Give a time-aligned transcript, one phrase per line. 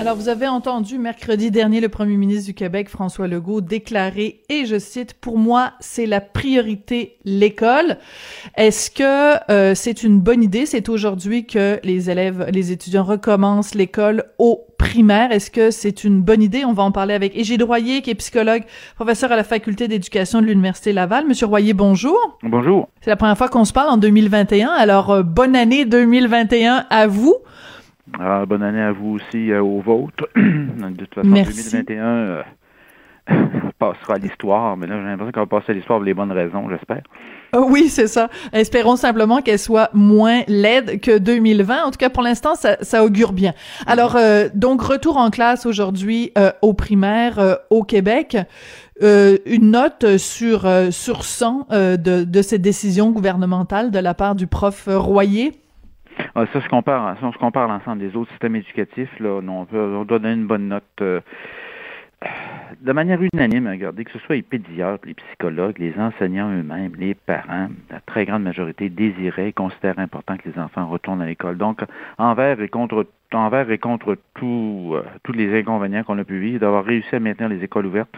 [0.00, 4.64] Alors, vous avez entendu mercredi dernier le premier ministre du Québec, François Legault, déclarer, et
[4.64, 7.98] je cite, pour moi, c'est la priorité, l'école.
[8.56, 10.64] Est-ce que euh, c'est une bonne idée?
[10.64, 15.32] C'est aujourd'hui que les élèves, les étudiants recommencent l'école au primaire.
[15.32, 16.64] Est-ce que c'est une bonne idée?
[16.64, 18.62] On va en parler avec Égide Royer, qui est psychologue,
[18.96, 21.26] professeur à la faculté d'éducation de l'Université Laval.
[21.26, 22.38] Monsieur Royer, bonjour.
[22.42, 22.88] Bonjour.
[23.02, 24.70] C'est la première fois qu'on se parle en 2021.
[24.70, 27.36] Alors, euh, bonne année 2021 à vous.
[28.18, 30.28] Ah, bonne année à vous aussi, euh, au vôtre.
[30.36, 31.70] de toute façon, Merci.
[31.70, 32.42] 2021 euh,
[33.78, 36.32] passera à l'histoire, mais là, j'ai l'impression qu'on va passer à l'histoire pour les bonnes
[36.32, 37.02] raisons, j'espère.
[37.52, 38.28] Ah oui, c'est ça.
[38.52, 41.84] Espérons simplement qu'elle soit moins laide que 2020.
[41.84, 43.52] En tout cas, pour l'instant, ça, ça augure bien.
[43.86, 48.36] Alors, euh, donc, retour en classe aujourd'hui euh, au primaire euh, au Québec.
[49.02, 54.12] Euh, une note sur, euh, sur 100 euh, de, de cette décision gouvernementale de la
[54.12, 55.59] part du prof Royer.
[56.34, 59.40] Ah, ça, je compare, si on se compare à l'ensemble des autres systèmes éducatifs, là,
[59.46, 60.84] on, peut- doit donner une bonne note.
[61.00, 61.20] euh,
[62.80, 67.14] de manière unanime, regardez, que ce soit les pédiatres, les psychologues, les enseignants eux-mêmes, les
[67.14, 71.56] parents, la très grande majorité désiraient et considèrent important que les enfants retournent à l'école.
[71.56, 71.80] Donc,
[72.18, 76.58] envers et contre envers et contre tout, euh, tous les inconvénients qu'on a pu vivre,
[76.60, 78.10] d'avoir réussi à maintenir les écoles ouvertes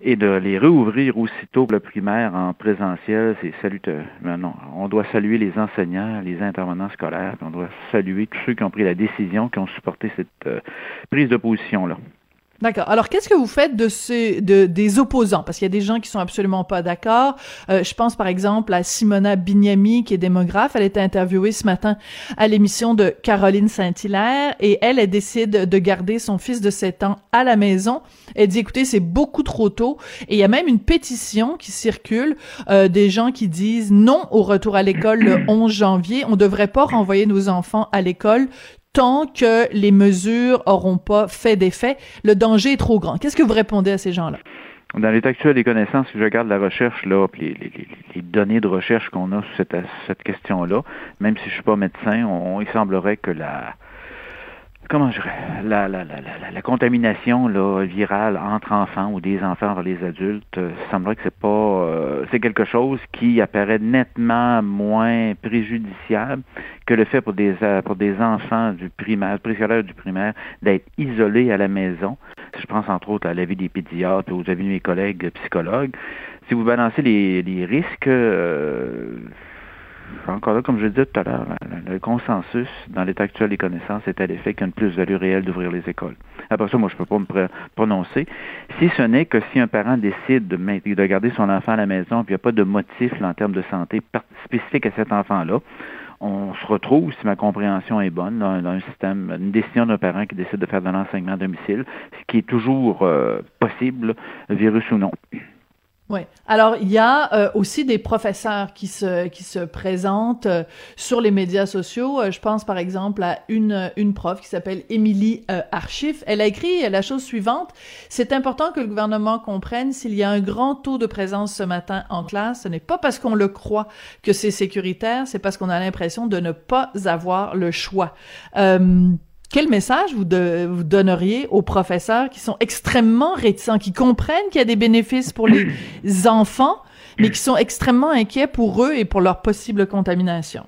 [0.00, 4.04] et de les réouvrir aussitôt pour le primaire en présentiel, c'est salutaire.
[4.22, 8.38] Ben non, on doit saluer les enseignants, les intervenants scolaires, puis on doit saluer tous
[8.46, 10.60] ceux qui ont pris la décision, qui ont supporté cette euh,
[11.10, 11.98] prise de position-là.
[12.60, 12.88] D'accord.
[12.88, 15.44] Alors, qu'est-ce que vous faites de ces, de, des opposants?
[15.44, 17.36] Parce qu'il y a des gens qui sont absolument pas d'accord.
[17.70, 20.72] Euh, je pense, par exemple, à Simona Bignami, qui est démographe.
[20.74, 21.98] Elle était interviewée ce matin
[22.36, 27.04] à l'émission de Caroline Saint-Hilaire et elle, elle décide de garder son fils de 7
[27.04, 28.02] ans à la maison.
[28.34, 29.96] Elle dit, écoutez, c'est beaucoup trop tôt.
[30.28, 32.36] Et il y a même une pétition qui circule,
[32.68, 36.24] euh, des gens qui disent non au retour à l'école le 11 janvier.
[36.28, 38.48] On devrait pas renvoyer nos enfants à l'école
[38.98, 43.16] tant que les mesures auront pas fait d'effet, le danger est trop grand.
[43.16, 44.38] Qu'est-ce que vous répondez à ces gens-là?
[44.94, 47.56] Dans l'état actuel des connaissances, si je regarde la recherche, là, puis
[48.16, 49.66] les, données de recherche qu'on a sur
[50.08, 50.82] cette, question-là,
[51.20, 52.28] même si je suis pas médecin,
[52.60, 53.76] il semblerait que la
[54.88, 55.20] comment je
[55.64, 56.16] la, la, la,
[56.52, 61.22] la contamination là, virale entre enfants ou des enfants vers les adultes, euh, semblerait que
[61.24, 66.42] c'est pas euh, c'est quelque chose qui apparaît nettement moins préjudiciable
[66.86, 70.32] que le fait pour des euh, pour des enfants du primaire, préscolaire du primaire,
[70.62, 72.16] d'être isolés à la maison.
[72.58, 75.94] Je pense entre autres à l'avis des pédiatres, aux avis de mes collègues psychologues.
[76.48, 79.18] Si vous balancez les, les risques, euh,
[80.26, 83.50] encore là, comme je le disais tout à l'heure, le, le consensus dans l'état actuel
[83.50, 86.16] des connaissances est à l'effet qu'il y a une plus-value réelle d'ouvrir les écoles.
[86.50, 88.26] Après ça, moi, je ne peux pas me pr- prononcer.
[88.78, 92.24] Si ce n'est que si un parent décide de, garder son enfant à la maison,
[92.24, 94.00] puis il n'y a pas de motif en termes de santé
[94.44, 95.60] spécifique à cet enfant-là,
[96.20, 99.98] on se retrouve, si ma compréhension est bonne, dans, dans un système, une décision d'un
[99.98, 104.14] parent qui décide de faire de l'enseignement à domicile, ce qui est toujours euh, possible,
[104.50, 105.12] virus ou non.
[106.10, 106.20] Oui.
[106.46, 110.64] Alors, il y a euh, aussi des professeurs qui se qui se présentent euh,
[110.96, 112.22] sur les médias sociaux.
[112.22, 116.24] Euh, je pense par exemple à une une prof qui s'appelle Émilie euh, Archif.
[116.26, 117.74] Elle a écrit la chose suivante
[118.08, 121.62] C'est important que le gouvernement comprenne s'il y a un grand taux de présence ce
[121.62, 123.88] matin en classe, ce n'est pas parce qu'on le croit
[124.22, 128.14] que c'est sécuritaire, c'est parce qu'on a l'impression de ne pas avoir le choix.
[128.56, 129.10] Euh,
[129.50, 134.58] quel message vous, de- vous donneriez aux professeurs qui sont extrêmement réticents, qui comprennent qu'il
[134.58, 135.68] y a des bénéfices pour les
[136.26, 136.82] enfants,
[137.18, 140.66] mais qui sont extrêmement inquiets pour eux et pour leur possible contamination?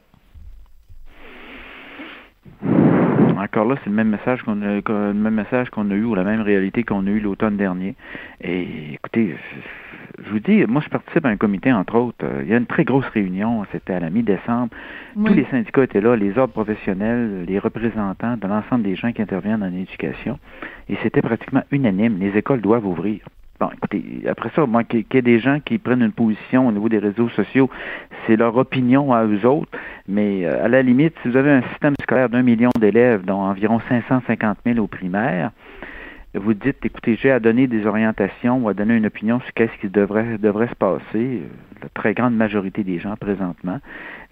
[3.42, 6.04] Encore là, c'est le même message qu'on a, que- le même message qu'on a eu
[6.04, 7.94] ou la même réalité qu'on a eu l'automne dernier.
[8.42, 9.34] Et écoutez,
[10.18, 12.24] je, je vous dis, moi, je participe à un comité, entre autres.
[12.24, 14.68] euh, Il y a une très grosse réunion, c'était à la mi-décembre.
[15.16, 15.24] Oui.
[15.30, 19.22] Tous les syndicats étaient là, les ordres professionnels, les représentants de l'ensemble des gens qui
[19.22, 20.38] interviennent en éducation.
[20.90, 22.18] Et c'était pratiquement unanime.
[22.18, 23.20] Les écoles doivent ouvrir.
[23.60, 26.72] Bon, écoutez, après ça, moi, qu'il y ait des gens qui prennent une position au
[26.72, 27.68] niveau des réseaux sociaux,
[28.27, 29.71] c'est leur opinion à eux autres.
[30.09, 33.42] Mais euh, à la limite, si vous avez un système scolaire d'un million d'élèves, dont
[33.42, 35.51] environ 550 000 au primaire,
[36.33, 39.78] vous dites, écoutez, j'ai à donner des orientations ou à donner une opinion sur qu'est-ce
[39.78, 41.42] qui devrait, devrait se passer.
[41.82, 43.78] La très grande majorité des gens présentement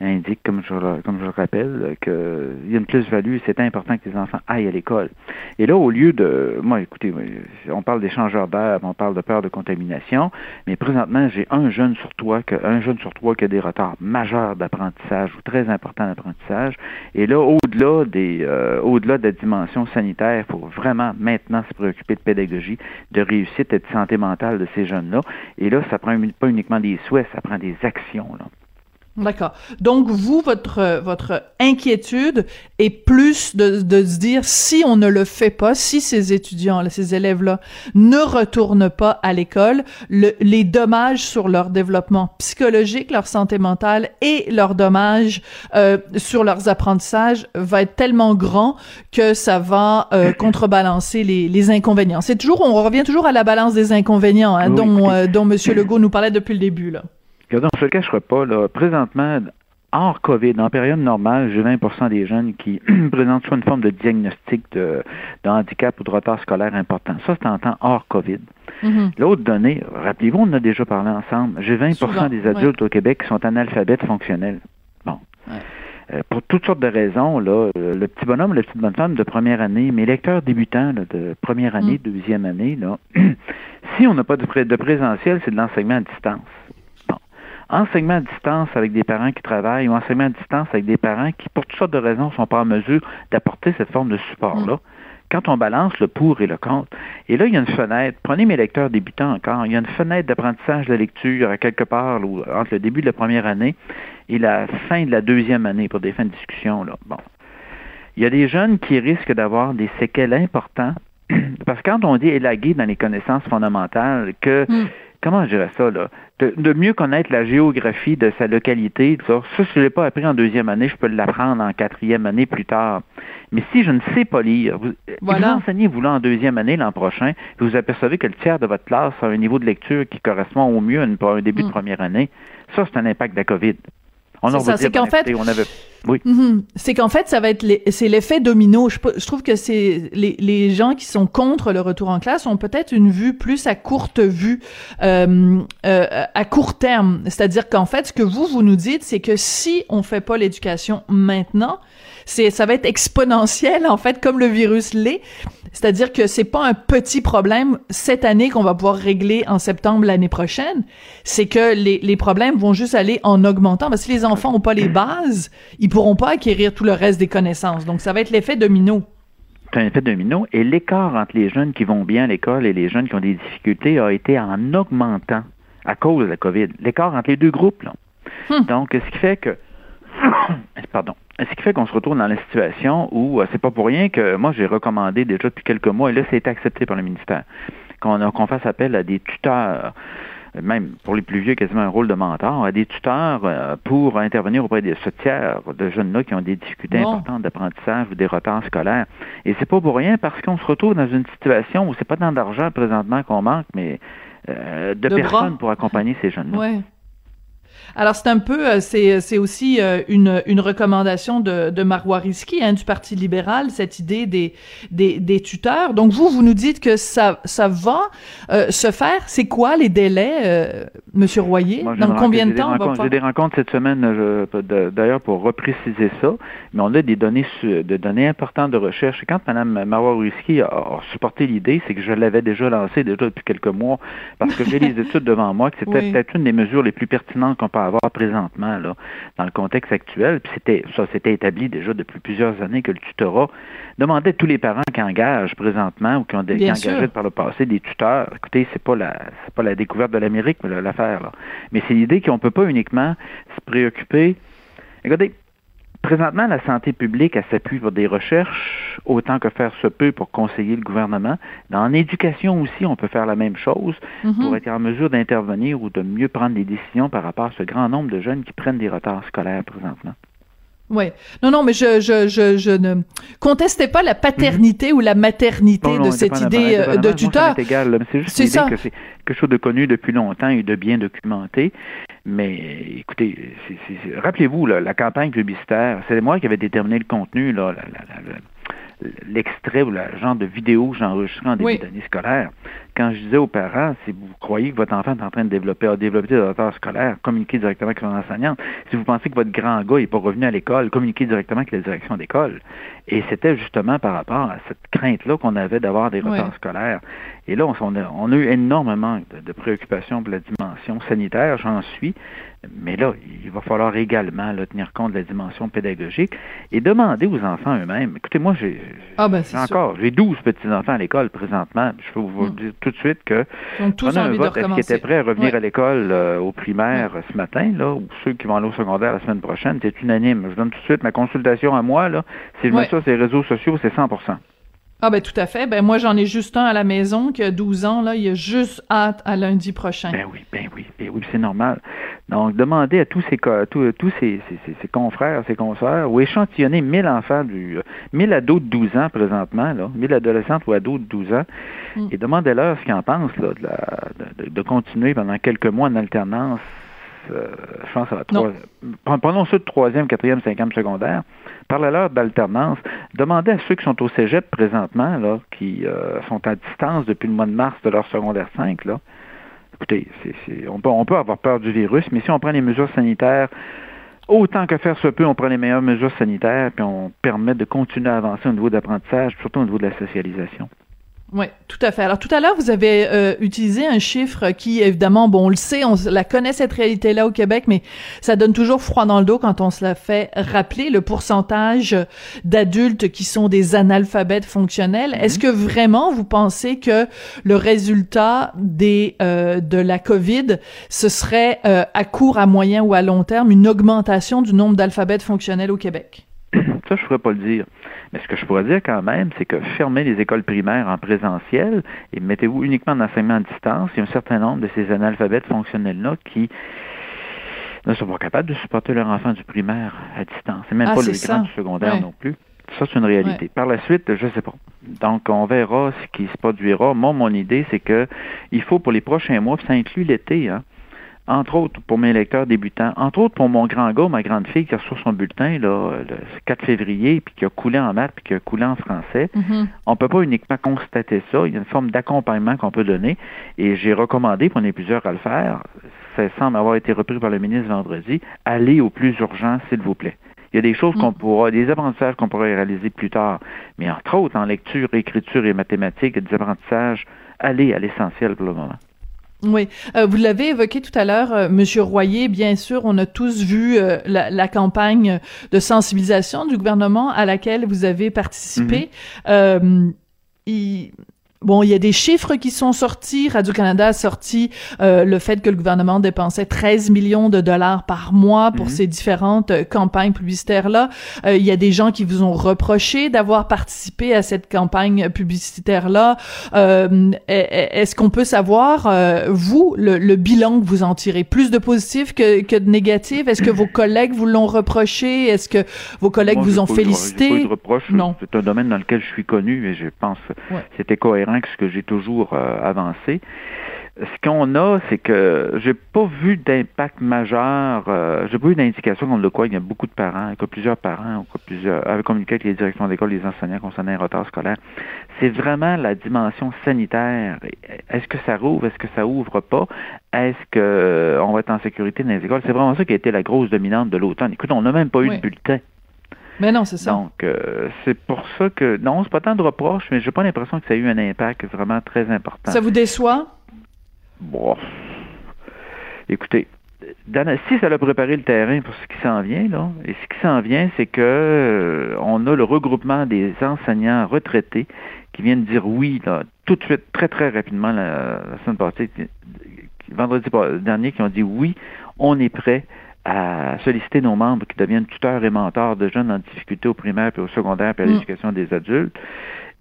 [0.00, 4.08] indiquent, comme je, comme je le rappelle, qu'il y a une plus-value c'est important que
[4.08, 5.10] les enfants aillent à l'école.
[5.58, 6.58] Et là, au lieu de...
[6.62, 7.12] Moi, écoutez,
[7.68, 10.30] on parle d'échangeurs d'air, on parle de peur de contamination,
[10.66, 13.60] mais présentement, j'ai un jeune sur trois, que, un jeune sur trois qui a des
[13.60, 16.74] retards majeurs d'apprentissage ou très importants d'apprentissage.
[17.14, 21.74] Et là, au-delà des, euh, au-delà de la dimension sanitaire, il faut vraiment maintenant se
[21.74, 22.78] préoccuper de pédagogie,
[23.12, 25.20] de réussite et de santé mentale de ces jeunes-là.
[25.58, 28.34] Et là, ça prend pas uniquement des souhaits, prend des actions.
[28.38, 28.46] Là.
[29.18, 29.52] D'accord.
[29.80, 32.46] Donc vous, votre votre inquiétude
[32.78, 36.82] est plus de, de se dire si on ne le fait pas, si ces étudiants,
[36.88, 37.60] ces élèves-là
[37.96, 44.10] ne retournent pas à l'école, le, les dommages sur leur développement psychologique, leur santé mentale
[44.20, 45.42] et leurs dommages
[45.74, 48.76] euh, sur leurs apprentissages va être tellement grand
[49.10, 52.20] que ça va euh, contrebalancer les, les inconvénients.
[52.20, 55.74] C'est toujours, on revient toujours à la balance des inconvénients hein, dont euh, dont Monsieur
[55.74, 57.02] Legault nous parlait depuis le début là.
[57.50, 59.40] Regardez, on ne se le cachera pas, là, présentement,
[59.92, 62.80] hors COVID, en période normale, j'ai 20% des jeunes qui
[63.12, 65.02] présentent soit une forme de diagnostic de,
[65.44, 67.14] handicap ou de retard scolaire important.
[67.26, 68.40] Ça, c'est en temps hors COVID.
[68.82, 69.12] Mm-hmm.
[69.18, 73.22] L'autre donnée, rappelez-vous, on en a déjà parlé ensemble, j'ai 20% des adultes au Québec
[73.22, 74.60] qui sont analphabètes fonctionnels.
[75.06, 75.18] Bon.
[76.10, 79.22] Euh, pour toutes sortes de raisons, là, le petit bonhomme, la petite bonne femme de
[79.22, 82.10] première année, mes lecteurs débutants de première année, mm.
[82.10, 82.98] deuxième année, là,
[83.96, 86.40] si on n'a pas de, de présentiel, c'est de l'enseignement à distance
[87.70, 91.32] enseignement à distance avec des parents qui travaillent ou enseignement à distance avec des parents
[91.32, 93.00] qui, pour toutes sortes de raisons, ne sont pas en mesure
[93.30, 94.74] d'apporter cette forme de support-là.
[94.74, 94.80] Mm.
[95.30, 96.88] Quand on balance le pour et le contre,
[97.28, 99.78] et là, il y a une fenêtre, prenez mes lecteurs débutants encore, il y a
[99.78, 103.44] une fenêtre d'apprentissage de la lecture à quelque part entre le début de la première
[103.44, 103.74] année
[104.30, 106.82] et la fin de la deuxième année pour des fins de discussion.
[106.82, 106.94] Là.
[107.04, 107.18] Bon.
[108.16, 110.96] Il y a des jeunes qui risquent d'avoir des séquelles importantes
[111.66, 114.88] parce que quand on dit élaguer dans les connaissances fondamentales, que mm
[115.22, 119.64] comment je dirais ça, là, de, mieux connaître la géographie de sa localité, ça, ça
[119.64, 122.46] si je ne l'ai pas appris en deuxième année, je peux l'apprendre en quatrième année
[122.46, 123.02] plus tard.
[123.50, 125.54] Mais si je ne sais pas lire, vous, voilà.
[125.54, 128.66] vous enseignez vous là en deuxième année l'an prochain, vous apercevez que le tiers de
[128.66, 131.68] votre classe a un niveau de lecture qui correspond au mieux à, un début de
[131.68, 131.72] mm.
[131.72, 132.28] première année.
[132.76, 133.74] Ça, c'est un impact de la COVID.
[134.76, 135.64] C'est qu'en fait, on avait...
[136.06, 136.20] oui.
[136.24, 136.62] Mhm.
[136.76, 138.88] c'est qu'en fait, ça va être c'est l'effet domino.
[138.88, 142.46] Je, je, trouve que c'est les, les gens qui sont contre le retour en classe
[142.46, 144.60] ont peut-être une vue plus à courte vue,
[145.02, 147.22] euh, euh, à court terme.
[147.24, 150.36] C'est-à-dire qu'en fait, ce que vous vous nous dites, c'est que si on fait pas
[150.36, 151.80] l'éducation maintenant,
[152.26, 155.22] c'est ça va être exponentiel en fait comme le virus l'est.
[155.72, 160.04] C'est-à-dire que c'est pas un petit problème cette année qu'on va pouvoir régler en septembre
[160.04, 160.84] l'année prochaine,
[161.24, 164.54] c'est que les, les problèmes vont juste aller en augmentant parce que si les enfants
[164.54, 167.84] ont pas les bases, ils pourront pas acquérir tout le reste des connaissances.
[167.84, 169.02] Donc ça va être l'effet domino.
[169.72, 172.72] C'est un effet domino et l'écart entre les jeunes qui vont bien à l'école et
[172.72, 175.42] les jeunes qui ont des difficultés a été en augmentant
[175.84, 176.68] à cause de la COVID.
[176.80, 177.82] L'écart entre les deux groupes.
[177.82, 177.92] Là.
[178.48, 178.64] Hmm.
[178.64, 179.56] Donc, ce qui fait que
[180.92, 183.86] pardon, ce qui fait qu'on se retrouve dans la situation où euh, c'est pas pour
[183.86, 187.02] rien que moi j'ai recommandé déjà depuis quelques mois, et là c'est accepté par le
[187.02, 187.44] ministère,
[188.00, 189.92] qu'on fasse appel à des tuteurs
[190.62, 194.18] même pour les plus vieux, quasiment un rôle de mentor, à des tuteurs euh, pour
[194.18, 198.26] intervenir auprès des ce tiers de jeunes-là qui ont des difficultés importantes d'apprentissage ou des
[198.26, 199.06] retards scolaires.
[199.44, 202.16] Et c'est pas pour rien parce qu'on se retrouve dans une situation où c'est pas
[202.16, 204.00] tant d'argent présentement qu'on manque, mais
[204.48, 206.58] euh, de, personnes pour accompagner ces jeunes-là.
[207.96, 212.18] Alors c'est un peu, euh, c'est c'est aussi euh, une une recommandation de de Marois
[212.18, 214.54] Risky hein, du Parti libéral, cette idée des
[214.90, 215.94] des des tuteurs.
[215.94, 218.02] Donc vous vous nous dites que ça ça va
[218.50, 219.22] euh, se faire.
[219.26, 221.84] C'est quoi les délais, Monsieur Royer?
[221.98, 224.00] Dans combien de temps on va J'ai des rencontres cette semaine,
[224.94, 226.34] d'ailleurs pour repréciser ça.
[226.74, 229.22] Mais on a des données de données importantes de recherche.
[229.22, 233.16] Et quand Mme Marois Risky a, supporté l'idée, c'est que je l'avais déjà lancé déjà
[233.16, 233.98] depuis quelques mois
[234.38, 237.06] parce que j'ai les études devant moi que c'était peut-être une des mesures les plus
[237.06, 238.94] pertinentes qu'on peut avoir présentement là,
[239.36, 240.40] dans le contexte actuel.
[240.40, 243.48] Puis c'était ça s'était établi déjà depuis plusieurs années que le tutorat
[243.98, 247.66] demandait à tous les parents qui engagent présentement ou qui ont, engagé par le passé
[247.66, 248.30] des tuteurs.
[248.36, 251.32] Écoutez, c'est pas la c'est pas la découverte de l'Amérique l'affaire là,
[251.72, 253.14] mais c'est l'idée qu'on peut pas uniquement
[253.54, 254.36] se préoccuper.
[255.04, 255.32] Regardez,
[256.02, 260.30] Présentement, la santé publique, elle s'appuie sur des recherches, autant que faire se peut pour
[260.30, 261.36] conseiller le gouvernement.
[261.70, 264.40] Dans l'éducation aussi, on peut faire la même chose mm-hmm.
[264.40, 267.62] pour être en mesure d'intervenir ou de mieux prendre des décisions par rapport à ce
[267.62, 270.14] grand nombre de jeunes qui prennent des retards scolaires présentement.
[270.90, 271.10] Oui.
[271.42, 273.02] Non, non, mais je, je, je, je ne
[273.40, 277.54] contestais pas la paternité ou la maternité de cette idée euh, de tuteur.
[277.56, 278.92] C'est juste l'idée que c'est
[279.26, 281.72] quelque chose de connu depuis longtemps et de bien documenté.
[282.24, 282.54] Mais
[282.98, 283.54] écoutez,
[284.16, 287.74] rappelez-vous, la campagne publicitaire, c'est moi qui avais déterminé le contenu, là,
[289.26, 292.50] l'extrait ou le genre de vidéo que j'enregistrais en début d'année scolaire.
[292.96, 295.50] quand je disais aux parents, si vous croyez que votre enfant est en train de
[295.50, 298.58] développer, développer des auteurs scolaires, communiquez directement avec son enseignante.
[298.90, 301.70] Si vous pensez que votre grand gars n'est pas revenu à l'école, communiquez directement avec
[301.70, 302.60] la direction d'école.
[303.06, 307.00] Et c'était justement par rapport à cette crainte-là qu'on avait d'avoir des retards scolaires.
[307.46, 312.14] Et là, on, a, eu énormément de, préoccupations pour la dimension sanitaire, j'en suis,
[312.76, 316.32] mais là, il va falloir également tenir compte de la dimension pédagogique
[316.72, 318.14] et demander aux enfants eux-mêmes.
[318.16, 318.78] Écoutez, moi, j'ai
[319.16, 321.92] ah ben, encore, j'ai 12 petits-enfants à l'école présentement.
[322.06, 322.54] Je peux vous hmm.
[322.54, 323.44] dire tout de suite que
[323.80, 327.12] Donc, tous un vote, est-ce qu'ils étaient prêts à revenir à l'école euh, au primaire
[327.30, 330.48] ce matin, là, ou ceux qui vont aller au secondaire la semaine prochaine, c'est unanime.
[330.50, 332.24] Je donne tout de suite ma consultation à moi, là.
[332.60, 334.08] Si je mets ça sur les réseaux sociaux, c'est 100
[335.00, 335.68] ah ben tout à fait.
[335.68, 338.28] Ben moi j'en ai juste un à la maison qui a 12 ans là, il
[338.28, 340.10] a juste hâte à lundi prochain.
[340.10, 341.80] Ben oui, ben oui, ben oui, c'est normal.
[342.28, 343.38] Donc demandez à tous ces
[343.70, 347.78] tous, tous ces, ces, confrères, ces consoeurs ou échantillonner 1000 enfants du
[348.12, 351.44] 1000 ados de 12 ans présentement là, 1000 adolescents ou ados de 12 ans
[351.96, 352.08] mm.
[352.10, 353.48] et demandez-leur ce qu'ils en pensent là,
[354.38, 356.60] de, de, continuer pendant quelques mois en alternance
[357.28, 361.22] je pense à la prenons ceux de troisième, quatrième, cinquième secondaire,
[361.68, 362.78] parlez-leur d'alternance,
[363.14, 367.28] demandez à ceux qui sont au cégep présentement, là, qui euh, sont à distance depuis
[367.28, 368.98] le mois de mars de leur secondaire 5, là,
[369.74, 370.08] écoutez,
[370.68, 373.48] on, peut, on peut avoir peur du virus, mais si on prend les mesures sanitaires
[374.28, 377.64] autant que faire se peut, on prend les meilleures mesures sanitaires, puis on permet de
[377.64, 380.68] continuer à avancer au niveau d'apprentissage, surtout au niveau de la socialisation.
[381.30, 382.02] Oui, tout à fait.
[382.02, 385.56] Alors tout à l'heure, vous avez euh, utilisé un chiffre qui, évidemment, bon, on le
[385.56, 387.82] sait, on la connaît cette réalité-là au Québec, mais
[388.22, 391.94] ça donne toujours froid dans le dos quand on se la fait rappeler, le pourcentage
[392.44, 395.10] d'adultes qui sont des analphabètes fonctionnels.
[395.10, 395.20] Mm-hmm.
[395.20, 397.06] Est-ce que vraiment vous pensez que
[397.44, 400.56] le résultat des euh, de la COVID,
[400.88, 404.76] ce serait euh, à court, à moyen ou à long terme une augmentation du nombre
[404.76, 406.26] d'alphabètes fonctionnels au Québec?
[406.54, 407.66] Ça, je ne pourrais pas le dire.
[408.12, 410.98] Mais ce que je pourrais dire quand même, c'est que fermer les écoles primaires en
[410.98, 414.70] présentiel et mettez-vous uniquement en enseignement à distance, il y a un certain nombre de
[414.74, 416.48] ces analphabètes fonctionnels-là qui
[417.86, 420.64] ne sont pas capables de supporter leur enfant du primaire à distance.
[420.70, 422.34] Et même ah, pas les grands du secondaire non plus.
[422.78, 423.48] Ça, c'est une réalité.
[423.48, 424.52] Par la suite, je ne sais pas.
[425.00, 426.92] Donc, on verra ce qui se produira.
[426.92, 428.06] Moi, mon idée, c'est que
[428.52, 430.62] il faut pour les prochains mois, ça inclut l'été, hein,
[431.28, 434.66] entre autres pour mes lecteurs débutants, entre autres pour mon grand gars, ma grande fille
[434.66, 436.16] qui a reçu son bulletin là, le
[436.46, 439.30] 4 février, puis qui a coulé en maths, puis qui a coulé en français.
[439.36, 439.66] Mm-hmm.
[439.86, 442.84] On ne peut pas uniquement constater ça, il y a une forme d'accompagnement qu'on peut
[442.84, 443.16] donner,
[443.58, 445.62] et j'ai recommandé, pour on est plusieurs à le faire,
[446.16, 449.94] ça semble avoir été repris par le ministre vendredi, allez au plus urgent, s'il vous
[449.94, 450.16] plaît.
[450.52, 451.14] Il y a des choses qu'on mm.
[451.14, 453.40] pourra, des apprentissages qu'on pourrait réaliser plus tard,
[453.76, 457.04] mais entre autres en lecture, écriture et mathématiques, des apprentissages,
[457.38, 458.78] allez à l'essentiel pour le moment.
[459.42, 462.28] Oui, euh, vous l'avez évoqué tout à l'heure, euh, Monsieur Royer.
[462.28, 465.20] Bien sûr, on a tous vu euh, la, campagne
[465.52, 468.90] de sensibilisation du gouvernement à laquelle vous avez participé.
[469.26, 469.92] Mm-hmm.
[470.46, 470.90] il,
[471.40, 473.28] Bon, il y a des chiffres qui sont sortis.
[473.28, 478.12] Radio-Canada a sorti euh, le fait que le gouvernement dépensait 13 millions de dollars par
[478.12, 478.72] mois pour mhm.
[478.72, 480.88] ces différentes euh, campagnes publicitaires-là.
[481.24, 485.10] Euh, il y a des gens qui vous ont reproché d'avoir participé à cette campagne
[485.10, 486.16] publicitaire-là.
[487.28, 488.88] Est-ce qu'on peut savoir,
[489.28, 491.22] vous, le, bilan que vous en tirez?
[491.22, 493.28] Plus de positif que, que de négatif?
[493.28, 495.28] Est-ce que vos collègues vous l'ont reproché?
[495.28, 495.64] Est-ce que
[496.00, 497.46] vos collègues vous ont félicité?
[497.90, 498.16] non.
[498.20, 500.34] C'est un domaine dans lequel je suis connu et je pense que
[500.76, 503.20] c'était cohérent que ce que j'ai toujours euh, avancé.
[504.00, 509.08] Ce qu'on a, c'est que j'ai pas vu d'impact majeur, euh, j'ai pas eu d'indication
[509.08, 512.04] comme de quoi il y a beaucoup de parents, que plusieurs parents, que plusieurs avaient
[512.04, 514.56] communiqué avec les directions d'école, les enseignants concernant un retard scolaire.
[515.18, 517.40] C'est vraiment la dimension sanitaire.
[517.90, 519.66] Est-ce que ça rouvre, est-ce que ça ouvre pas?
[520.12, 522.42] Est-ce qu'on euh, va être en sécurité dans les écoles?
[522.46, 524.32] C'est vraiment ça qui a été la grosse dominante de l'automne.
[524.32, 525.58] Écoute, on n'a même pas eu de bulletin.
[526.40, 526.92] Mais non, c'est ça.
[526.92, 530.22] Donc, euh, c'est pour ça que, non, c'est pas tant de reproches, mais j'ai pas
[530.22, 532.52] l'impression que ça a eu un impact vraiment très important.
[532.52, 533.26] Ça vous déçoit?
[534.20, 534.56] Bon.
[536.08, 536.46] Écoutez,
[537.48, 540.20] si ça a préparé le terrain pour ce qui s'en vient, là, et ce qui
[540.22, 544.66] s'en vient, c'est que euh, on a le regroupement des enseignants retraités
[545.12, 548.90] qui viennent dire oui, là, tout de suite, très, très rapidement, la, la semaine passée,
[549.90, 550.30] vendredi
[550.60, 551.54] dernier, qui ont dit oui,
[551.98, 552.64] on est prêt
[553.08, 557.10] à solliciter nos membres qui deviennent tuteurs et mentors de jeunes en difficulté au primaire
[557.10, 557.92] puis au secondaire puis à mm.
[557.92, 558.96] l'éducation des adultes.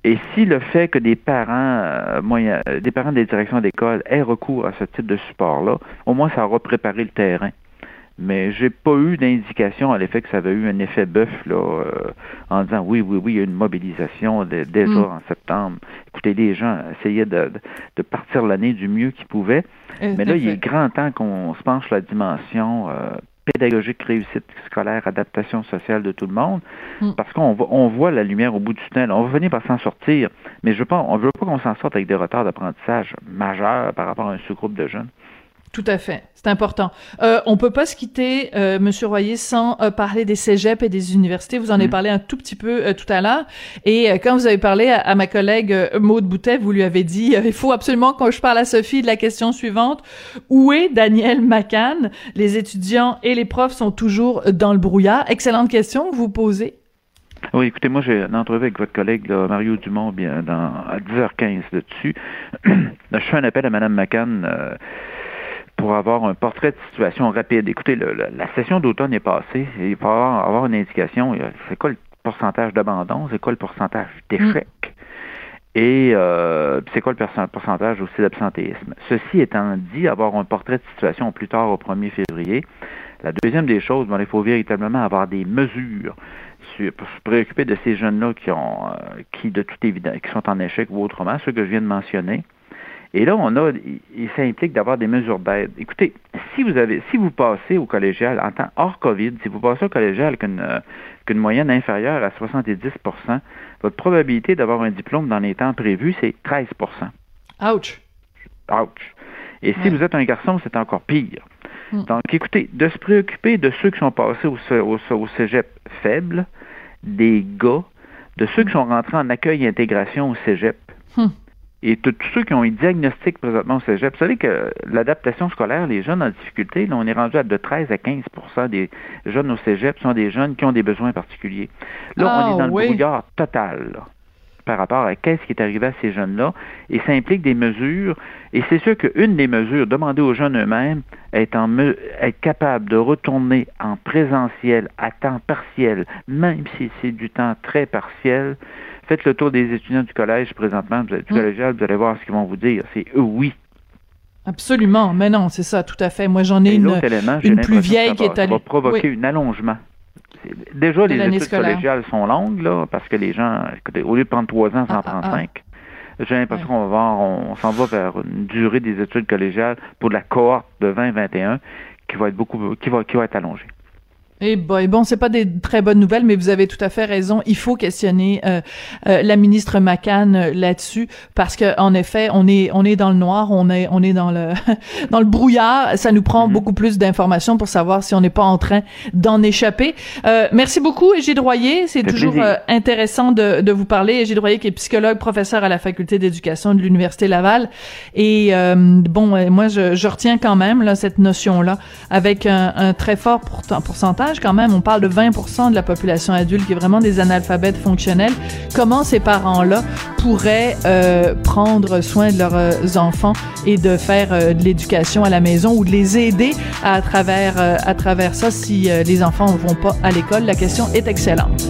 [0.03, 4.03] Et si le fait que des parents euh, moyens, euh, des parents des directions d'école
[4.05, 7.51] aient recours à ce type de support-là, au moins ça aura préparé le terrain.
[8.19, 11.55] Mais j'ai pas eu d'indication à l'effet que ça avait eu un effet bœuf là,
[11.55, 12.11] euh,
[12.49, 14.97] en disant oui, oui, oui, il y a une mobilisation déjà mm.
[14.97, 15.77] en septembre.
[16.09, 17.51] Écoutez, les gens essayaient de,
[17.95, 19.63] de partir l'année du mieux qu'ils pouvaient.
[20.01, 22.87] Mais là, il est grand temps qu'on se penche la dimension
[23.53, 26.61] pédagogique, réussite scolaire, adaptation sociale de tout le monde,
[27.01, 27.13] mm.
[27.15, 29.11] parce qu'on on voit la lumière au bout du tunnel.
[29.11, 30.29] On va venir par s'en sortir,
[30.63, 33.93] mais je pense, on ne veut pas qu'on s'en sorte avec des retards d'apprentissage majeurs
[33.93, 35.09] par rapport à un sous-groupe de jeunes.
[35.73, 36.91] Tout à fait, c'est important.
[37.21, 40.89] Euh, on peut pas se quitter, euh, Monsieur Royer, sans euh, parler des cégeps et
[40.89, 41.59] des universités.
[41.59, 41.91] Vous en avez mm.
[41.91, 43.45] parlé un tout petit peu euh, tout à l'heure.
[43.85, 47.53] Et quand vous avez parlé à, ma collègue Maude Boutet, vous lui avez dit il
[47.53, 50.01] faut absolument que je parle à Sophie de la question suivante
[50.49, 52.09] où est Daniel Macan?
[52.35, 55.29] Les étudiants et les profs sont toujours dans le brouillard.
[55.29, 56.75] Excellente question que vous posez.
[57.53, 61.61] Oui, écoutez, moi j'ai une entrevue avec votre collègue Mario Dumont bien dans, à 10h15
[61.71, 62.15] là-dessus.
[62.65, 64.47] je fais un appel à Mme McCann
[65.77, 67.69] pour avoir un portrait de situation rapide.
[67.69, 71.37] Écoutez, la session d'automne est passée il faut avoir, une indication.
[71.69, 73.27] C'est quoi le pourcentage d'abandon?
[73.31, 74.67] C'est quoi le pourcentage d'échec?
[74.67, 74.87] Mm.
[75.79, 78.95] Et euh, c'est quoi le pourcentage aussi d'absentéisme?
[79.09, 82.65] Ceci étant dit, avoir un portrait de situation plus tard au 1er février.
[83.23, 86.15] La deuxième des choses, il faut véritablement avoir des mesures
[86.97, 90.47] pour se préoccuper de ces jeunes-là qui ont, euh, qui de toute évidence, qui sont
[90.49, 92.43] en échec ou autrement, ceux que je viens de mentionner.
[93.13, 93.71] Et là, on a,
[94.35, 95.71] ça implique d'avoir des mesures d'aide.
[95.77, 96.13] Écoutez,
[96.55, 99.85] si vous avez, si vous passez au collégial en temps hors COVID, si vous passez
[99.85, 100.79] au collégial avec une, euh,
[101.33, 103.39] moyenne inférieure à 70%
[103.81, 106.65] votre probabilité d'avoir un diplôme dans les temps prévus, c'est 13%
[107.61, 108.01] Ouch!
[108.71, 109.15] Ouch!
[109.61, 111.45] Et si vous êtes un garçon, c'est encore pire.
[111.91, 112.03] Hmm.
[112.03, 115.67] Donc, écoutez, de se préoccuper de ceux qui sont passés au, au, cégep
[116.03, 116.45] faible,
[117.03, 117.83] des gars,
[118.37, 120.77] de ceux qui sont rentrés en accueil et intégration au cégep,
[121.15, 121.27] hmm
[121.83, 125.85] et tous ceux qui ont un diagnostic présentement au cégep, vous savez que l'adaptation scolaire,
[125.85, 128.89] les jeunes en difficulté, là, on est rendu à de 13 à 15% des
[129.25, 131.69] jeunes au cégep sont des jeunes qui ont des besoins particuliers.
[132.15, 134.01] Là, on ah, est dans le brouillard total
[134.67, 136.53] par rapport à qu'est-ce qui est arrivé à ces jeunes-là,
[136.89, 138.17] et ça implique des mesures,
[138.51, 142.97] et c'est sûr qu'une des mesures, demander aux jeunes eux-mêmes, est, en être capable de
[142.97, 148.57] retourner en présentiel à temps partiel, même si c'est du temps très partiel,
[149.07, 151.23] Faites le tour des étudiants du collège présentement, du mm.
[151.23, 152.83] collégial, vous allez voir ce qu'ils vont vous dire.
[152.93, 153.53] C'est eux, oui.
[154.45, 156.27] Absolument, mais non, c'est ça, tout à fait.
[156.27, 156.89] Moi, j'en ai une,
[157.43, 158.47] une plus vieille qui est allée.
[158.47, 159.77] Ça va provoquer un allongement.
[160.73, 163.63] Déjà, les études collégiales sont longues, là, parce que les gens,
[164.03, 165.63] au lieu de prendre trois ans, ça en prend cinq.
[166.19, 170.09] J'ai l'impression qu'on va voir, on, s'en va vers une durée des études collégiales pour
[170.09, 171.59] la cohorte de 2021
[172.07, 173.67] qui va être beaucoup, qui va, qui va être allongée.
[174.39, 176.89] Et eh bon, bon, c'est pas des très bonnes nouvelles, mais vous avez tout à
[176.89, 177.41] fait raison.
[177.47, 178.61] Il faut questionner euh,
[179.07, 183.09] euh, la ministre McCann euh, là-dessus parce que en effet, on est on est dans
[183.09, 184.49] le noir, on est on est dans le
[185.09, 185.97] dans le brouillard.
[185.97, 186.51] Ça nous prend mm-hmm.
[186.51, 189.95] beaucoup plus d'informations pour savoir si on n'est pas en train d'en échapper.
[190.51, 191.87] merci beaucoup, Égide Royer.
[191.87, 192.35] C'est toujours
[192.67, 194.13] intéressant de, de vous parler.
[194.15, 197.69] Égide Royer qui est psychologue, professeur à la faculté d'éducation de l'université Laval.
[198.13, 198.51] Et
[198.85, 201.79] bon, moi je, je retiens quand même là cette notion là
[202.11, 206.33] avec un, un très fort pourcentage quand même, on parle de 20% de la population
[206.33, 208.33] adulte qui est vraiment des analphabètes fonctionnels.
[208.75, 209.83] Comment ces parents-là
[210.17, 213.33] pourraient euh, prendre soin de leurs euh, enfants
[213.65, 216.51] et de faire euh, de l'éducation à la maison ou de les aider
[216.83, 220.43] à travers à travers ça si les enfants ne vont pas à l'école?
[220.43, 221.63] La question est excellente.